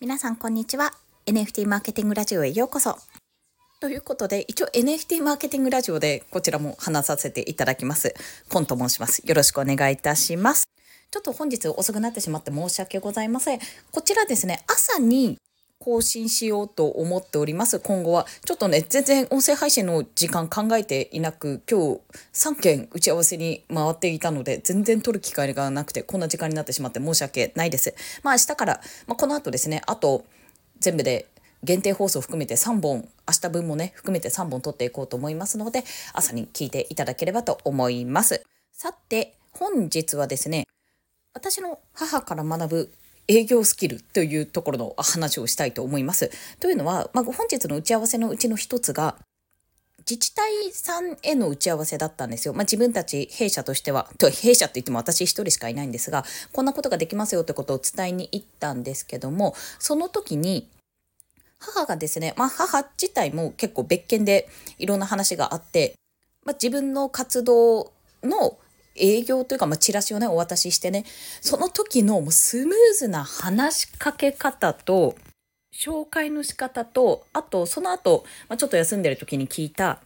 [0.00, 0.92] 皆さんこんにちは。
[1.26, 2.98] NFT マーケティングラジオへようこそ。
[3.80, 8.14] ということで一応 NFT マーケティングラジオでこちらも話させていただきます。
[8.48, 9.28] コンと申します。
[9.28, 10.68] よろしくお願いいたします。
[11.10, 13.58] ちょっと本日遅くなってしまって申し訳ございません。
[13.90, 15.36] こちらですね朝に
[15.78, 17.78] 更新しようと思っております。
[17.80, 18.26] 今後は。
[18.44, 22.00] ちょっとね、全然音声配信の時間考えていなく、今日
[22.32, 27.94] 3件打ち合わせに回っていたので、全然撮る機会がなくて、こんな時間になってしまって申し訳ないです。
[28.22, 30.24] まあ明日から、まあ、この後ですね、あと
[30.80, 31.26] 全部で
[31.62, 38.44] 限定放送含めて3本、明日分もね、含めて3本撮っていこうと思いますので、朝に聞いていただければと思います。
[38.72, 40.66] さて、本日はですね、
[41.34, 42.92] 私の母から学ぶ
[43.28, 46.30] 営業スキルというところの話をしたいと思います。
[46.60, 49.16] というのは、まあ、本日の打ち合わせのうちの一つが、
[50.08, 52.54] 自治体さんへの打ち合わせだったんですよ。
[52.54, 60.70] まあ、自分たち弊社としては、と弊社って言っても私一人しかいないんですが、こんなことができますよってことを伝えに行ったんですけども、その時に、
[61.58, 65.94] 母がですね、まあ、母自体も結構別件でいろんな話があって、
[66.46, 68.56] まあ、自分の活動の
[69.00, 71.04] 営業というか、まあ、チラシをね、お渡ししてね、
[71.40, 75.14] その時のもうスムーズな話しかけ方と、
[75.72, 80.00] 紹介の仕方と、あと、その後、まあ、ちょっと休んでる時に聞いた、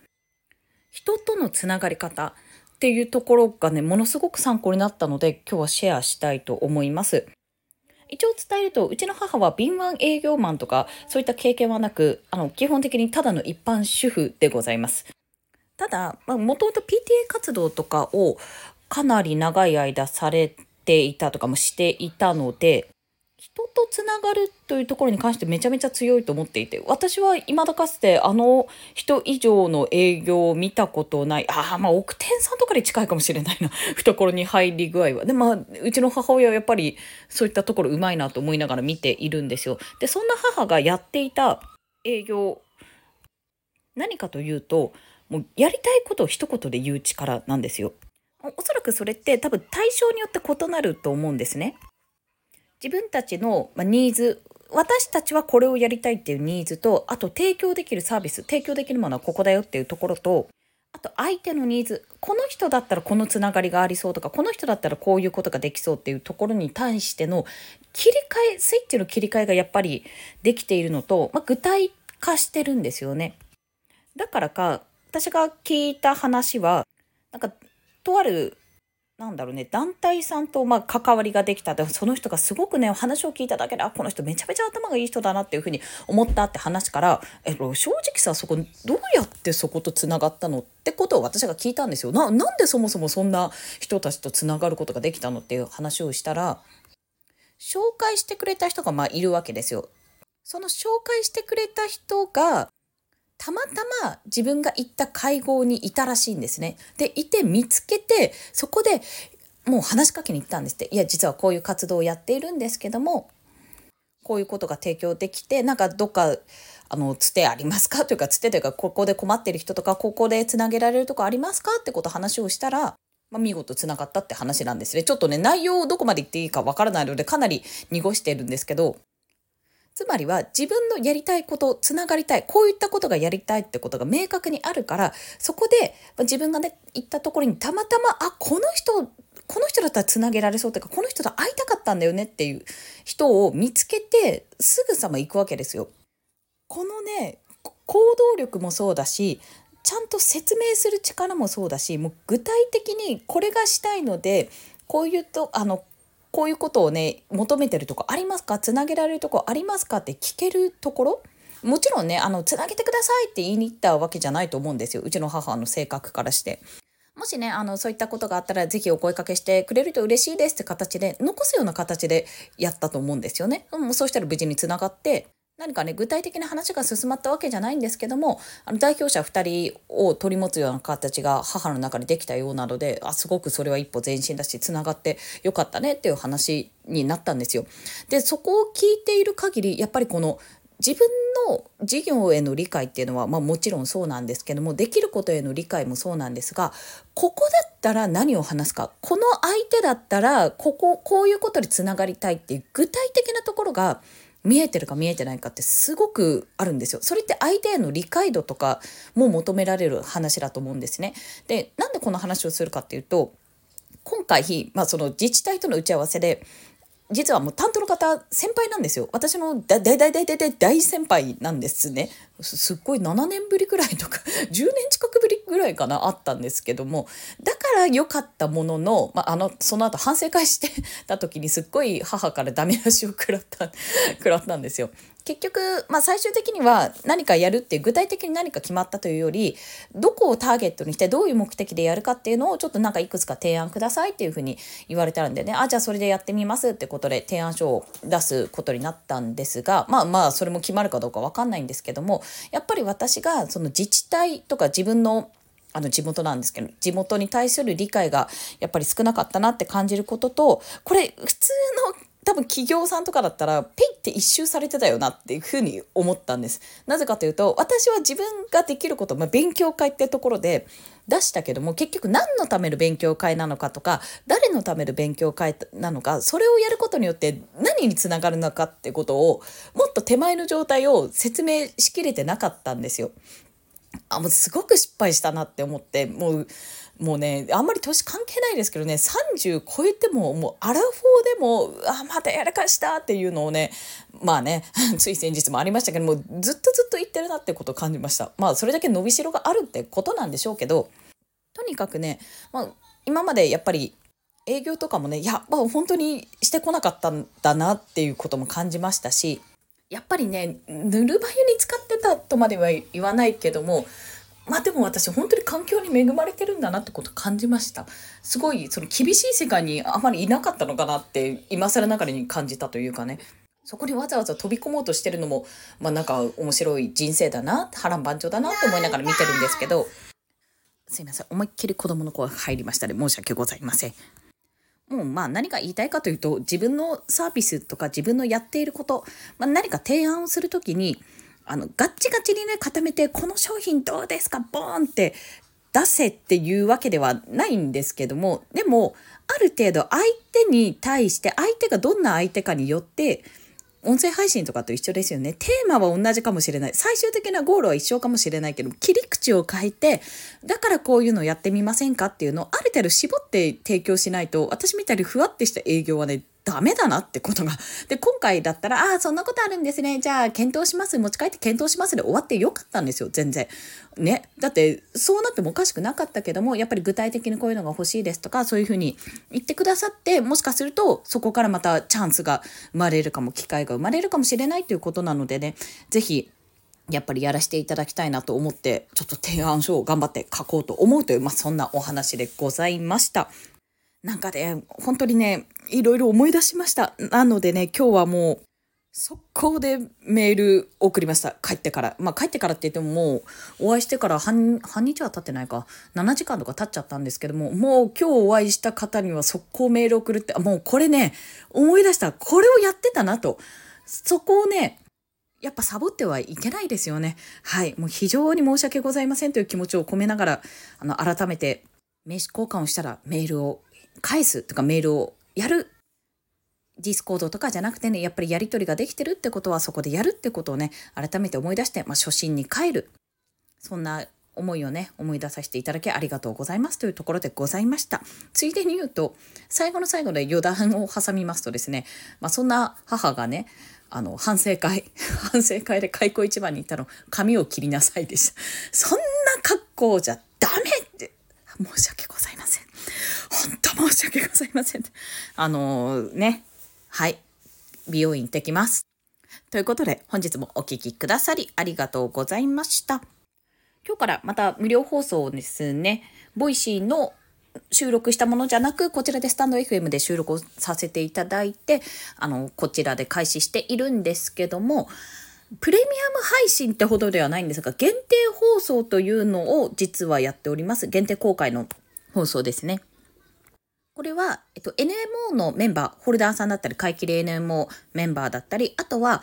[0.91, 7.27] 人とのつながり方っていうところがね、ものすごく参考になったので、今日はシェアしたいと思います。
[8.09, 15.07] 一応伝えると、うちの母は敏腕営業マンとか、そういった経験はなく、あの、基本的にただの一般主婦でございます。
[15.79, 16.85] ただ、まあもともと PTA
[17.29, 18.37] 活動とかを
[18.93, 20.55] かなり長い間され
[20.85, 22.91] ていたとかもしていたので、
[23.39, 31.47] 人とつながるというところに関してめちゃめちゃ強いと思っていて、私は未だかつてあの人以上の営業を見たことない。
[31.49, 33.71] ああ、まあ奥店さんとかに近いかもしれないな。
[33.97, 35.25] 懐に入り具合は。
[35.25, 36.99] で、まあ、うちの母親はやっぱり
[37.31, 39.79] そういったところうまいなと思いながら見ているんですよ。
[40.01, 41.63] で、そんな母がやっていた
[42.05, 42.61] 営業、
[43.97, 44.93] 何かというと、
[45.31, 47.95] もうやりたいことを一言で言う力なんですよ。
[48.43, 51.77] おそらくそれって多分対象によって異なると思うんですね。
[52.83, 60.49] 自分たちのニーズ私たちはこれをやりたいっていうニーズとあと提供できるサービス提供できるものはここだよっていうところと
[60.93, 67.45] あと相手のニーズこの人だったらこのつながりがありそうとかこの人だったらこういうことができそうっていうところに対しての
[67.93, 70.05] 切り替えスイッチの切り替えがやっぱり
[70.43, 73.37] できているのと、まあ、具体化してるんですよね。
[74.17, 76.87] だからか私が聞いた話は
[77.31, 77.53] なんか
[78.03, 78.57] とある
[79.23, 92.33] なんだろうね、団体さんとま関わりができたでもその人がすごくねお話を聞いただけであこの人めちゃめちゃ頭がいい人だなっていうふうに思ったって話からえっ正直さそこどうやってそことつながったのってことを私が聞いたんですよな。
[92.33, 96.61] なんでそもそもそんな人たちとつながることができたのっていう話をしたら
[97.61, 99.89] 紹介してくれた人がまあいるわけですよ。
[100.43, 102.71] その紹介してくれた人が
[103.45, 106.77] たまたま自分が行った会合にいたらしいんですね。
[106.97, 109.01] で、いて見つけて、そこで
[109.67, 110.89] もう話しかけに行ったんですって。
[110.93, 113.31] いや、実はこういう活動をやっているんですけども、
[114.23, 116.37] こういうことが提供できて、なんかどっか、
[116.89, 118.05] あの、つてありますか？
[118.05, 121.73] というか、つてというか、ここで困ってる人とか、ここでつなげられるとこありますか？
[121.81, 122.95] ってこと話をしたら、
[123.33, 125.03] まあ、見事つながったって話なんですね。
[125.03, 128.97] ちょっとね、内容をどこまで言っていいかわからないので、かなり濁してるんですけど、
[129.95, 138.93] つまりは自分のやりたいこと、つながりたい、こういったことがやりたいってことが明確にあるから、そこで自分がね、行ったところにたまたま、あ、この人、
[139.47, 142.65] この人だったらつなげられそうというか、この人と会いたかったんだよねっていう
[143.05, 145.89] 人を見つけて、すぐさま行くわけですよ。
[146.69, 147.39] このね、
[147.85, 149.41] 行動力もそうだし、
[149.83, 154.49] ちゃんと説明する力もそうだし、もう具体的にこれがしたいので、
[154.87, 155.85] こういうと、あの、
[156.33, 158.59] こういうことをね求めてるとこありますか？
[158.59, 161.23] つなげられるとこありますかって聞けるところ？
[161.63, 166.61] もちろんねあのつなげてくださいって言いに行ったわけじゃないと思うんですようちの母の性格からして。
[167.15, 172.27] もしね、あの、そういったことがあったら、ぜひお声かけしてくれると嬉しいですって形で、残すような形で
[172.57, 173.67] やったと思うんですよね。
[173.71, 175.29] うんそうしたら無事につながって、
[175.63, 187.65] 何かね具体的な話が進まったわけじゃないんですけどもあの代表者2人を取り持つような形が母の中でできたようなのであすごくそれは一歩前進だしつながってよかったねっていう話になったんですよ。
[188.09, 190.41] でそこを聞いている限りやっぱりこの
[190.85, 191.07] 自分
[191.49, 196.73] の事業への理解っていうのは、まあ、もちろんそうなんですけどもできることへの理解もそうなんですが
[197.15, 204.01] ここだったら何を話すかこの相手だったらこここういうことにつながりたいっていう具体的なところが
[204.45, 207.01] 見えてるか見えてないかってすごくあるんですよ。
[207.03, 208.81] それって相手への理解度とか
[209.15, 211.15] も求められる話だと思うんですね。
[211.47, 213.33] で、なんでこの話をするかっていうと、
[214.05, 216.45] 今回、まあ、その自治体との打ち合わせで、
[217.13, 219.09] 実はもう担当の方、先輩なんですよ。
[219.13, 222.11] 私の大大大大大大先輩なんですね。
[222.41, 227.07] すっごい7年ぶりぐらいとか、10年近くぶりぐらいかな、あったんですけども、
[227.43, 230.69] だから良かったものの、まあ、あの、その後反省会して
[231.07, 233.73] た時にすっごい母からダメ出しを食らった、
[234.19, 234.91] 食らったんですよ。
[235.25, 239.57] 結局、まあ、最終的には何かやるって具体的に何か決まったというより
[239.95, 244.59] どこをターゲットにしてどういう目的でやるかっていうのをちょっとなんかいくつか提案くださいっていうふうに
[244.89, 255.31] 言われたんでねあじゃあそれでやってみますってことで提案書を出すことになったんですがまあまあそれも決まるかどうか分かんないんですけどもやっぱり私がその自治体とか自分の
[255.73, 258.29] あの地元なんですけど地元に対する理解が
[258.61, 261.51] やっぱり少なかったなって感じることとこれ普通
[262.01, 266.61] の多分企業さんとかだったらペイって一周されてたよなっていうふうに思ったんです。
[266.87, 270.67] なぜかというと私は自分ができること、まあ、勉強会ってところで
[271.09, 279.43] 出したけども結局何のための勉強会なのかとか誰のための勉強会なのかそれをやることによって何につながるのかってことを
[279.75, 283.11] もっと手前の状態を説明しきれてなかったんですよ。
[284.09, 286.47] あもうすごく失敗したなって思ってもう
[287.01, 290.93] もうねあんまり年関係ないですけどね30超えてももうアラフォー
[291.35, 293.73] でもあまたやらかしたっていうのをね
[294.23, 294.65] まあね
[294.99, 298.33] つい先日もありましたけどもずっとずっと言ってるなってことを感じました。
[298.37, 300.89] まあそれだけ伸びしろがあるってことなんでしょうけど
[301.55, 302.19] とにかくね、
[302.53, 302.69] まあ、
[303.05, 303.95] 今までやっぱり
[304.47, 309.41] 営業とかもねいや、まあ、本当にしてこなかったんだなっていうことも感じましたし
[309.93, 313.85] やっぱりねぬるま湯に使ってたとまでは言わないけども
[314.49, 317.87] まあでも私本当に環境に恵まれてるんだなってこと感じました。
[318.23, 323.19] すごいその厳しい世界にあまりいなかったのかなって今更ながらに感じたというかね。
[323.65, 325.47] そこにわざわざ飛び込もうとしてるのも
[325.79, 329.87] まあなんか面白い人生だな波乱万丈だなって思いながら見てるんですけど。
[330.89, 333.95] すいません思いっきり子供の声入りましたね申し訳ございません。
[334.89, 339.05] もうまあ何か言いたいかというと自分のサービスとか自分のやっていること、
[339.39, 340.99] まあ、何か提案をする時に
[341.47, 345.15] あのガッチガチにね固めてこの商品どうですかボーンって
[345.73, 348.95] 出せっていうわけではないんですけどもでも
[349.27, 350.03] ある程度相
[350.33, 353.25] 手に対して相手がどんな相手かによって
[353.85, 355.33] 音声配信とかと一緒ですよね。
[355.33, 356.71] テーマは同じかもしれない。
[356.75, 360.01] 最終的なゴールは一緒かもしれないけど、切り口を変えて、
[360.45, 367.53] だからこういうのやってみませんかっていうのをある程度絞って提供しないと、私みたいにふわってした営業はね、ダメだなってことが。
[367.89, 370.01] で、今回だったら、ああ、そんなことあるんですね。
[370.01, 370.99] じゃあ、検討します。
[370.99, 373.47] 持ち帰って検討しますで終わってよかったんですよ、全然。
[373.97, 374.29] ね。
[374.39, 378.97] だって、そうなってもおかしくなかったけども、やっぱり具体的にこういうのが欲しいですとか、そういうふうに
[379.31, 382.43] 言ってくださって、もしかすると、そこからまたチャンスが
[382.73, 385.55] 生まれるかも、機会が生まれるかもしれないということなのでね、
[385.91, 386.31] ぜひ、
[386.91, 393.31] やっぱりやらせていただきたいなと思って、ちょっと提案書を頑張って書こうと思うという、まあ、そんなお話でございました。
[394.03, 396.95] なんかね、本当にね、いろいろ思い出しました。
[396.99, 398.43] なのでね、今日はもう、
[398.95, 401.37] 速攻でメール送りました。
[401.43, 401.97] 帰ってから。
[401.99, 403.17] まあ帰ってからって言ってもも
[403.59, 405.67] お会いしてから半日は経ってないか。
[405.95, 411.15] 7時間とか経っちゃったんですけども、もう今日お会いした方には速攻メール送るって、もうこれね、
[411.51, 412.13] 思い出した。
[412.13, 413.39] これをやってたなと。
[413.87, 414.79] そこをね、
[415.41, 417.17] やっぱサボってはいけないですよね。
[417.45, 417.75] はい。
[417.79, 420.43] もう非常に申し訳ございませんという気持ちを込めながら、
[420.79, 421.65] あの、改めて
[422.05, 423.63] 名刺交換をしたらメールを
[424.01, 425.71] 返すとかメールをやる。
[426.79, 432.91] Discord とかじゃなくてねやっぱりやり取りができてるってことはそこでやるってことをね改めて思い出して、まあ、初心に帰る。
[433.59, 436.79] そんな思いをね思い出させていただきありがとうございます。
[436.79, 438.03] というところでございました。
[438.33, 439.15] ついでに言うと
[439.49, 441.85] 最後の最後で余談を挟みますとですね、
[442.21, 443.47] まあ、そんな母がね
[443.91, 444.91] あの反省会
[445.33, 448.41] 反省会で開口一番に言ったの髪を切りなさいでした。
[448.73, 449.05] そんな
[449.43, 451.13] 格好じゃダメって
[451.59, 452.72] 申し訳ございません。
[453.31, 454.85] 本当申し訳ございません。
[455.37, 456.45] あのー、ね、
[456.89, 457.19] はい、
[457.89, 458.87] 美容院行ってきます。
[459.51, 463.03] ということで、本日もお聴きくださりありがとうございました。
[463.87, 466.03] 今日からまた無料放送ですね、
[466.37, 467.13] Voicy の
[467.71, 471.83] 収録したものじゃなく、こちらでスタンド FM で収録をさせていただいて、
[472.17, 474.89] あの、こちらで開始しているんですけども、
[475.61, 475.87] プレミア
[476.19, 477.99] ム配信ってほどではないんですが、限定
[478.35, 480.87] 放送というのを実はやっております。
[480.87, 481.67] 限定公開の
[482.15, 482.81] 放送ですね。
[483.95, 489.23] これは、えっと、NMO のメンバー、ホルダーさんだったり、買い切り NMO メンバーだったり、あとは、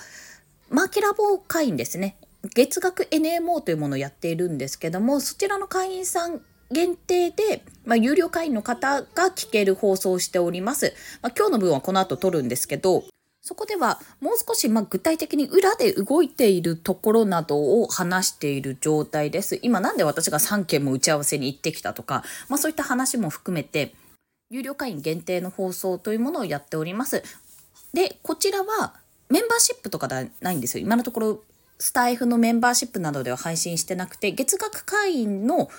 [0.70, 2.18] マーケラボ会員ですね。
[2.56, 6.42] 月額 NMO というものをやっているんですけども、そちらの会員さん
[6.72, 10.94] 限定で、まあ、有料会員の方が聞ける放送をしております。
[11.22, 13.04] まあ、今日の分はこの後撮るんですけど、
[13.50, 19.58] そこではもう少しま具体的に裏で動いているところなどを話している状態です。
[19.64, 23.96] 今なんで私が3件も打ち合わせに行ってきたとか、まあ、そういった話も含めて
[24.52, 27.24] 有料会員限定の放送というものをやっております。
[27.92, 28.94] で、こちらは
[29.30, 30.86] メンバーシップとかではないんですよ。
[30.86, 31.44] 今のところ、
[31.80, 35.70] スタイフのメンバーシップなどでは配信してなくて、月額会員の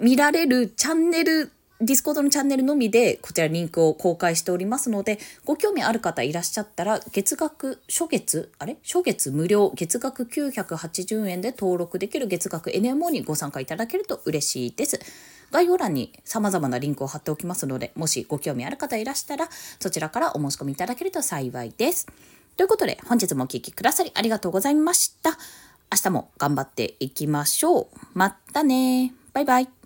[0.00, 8.78] 見られるチャンネルディスコードのチャンネルのみでこちらリンクを公開しておりますので、ご興味ある方いらっしゃったら、月額、初月、あれ？
[8.82, 15.00] 初月無料、月額980円で登録できる月額 NMO にご参加いただけると嬉しいです。
[15.50, 22.06] 概要欄に様々なリンクを貼っておきますので、もしご興味ある方いらしたら、そちらからお申し込みいただけると幸いです。
[22.56, 25.38] ということで、本日もお聴きくださりありがとうございました。
[25.92, 27.86] 明日も頑張っていきましょう。
[28.14, 29.85] またねバイバイ。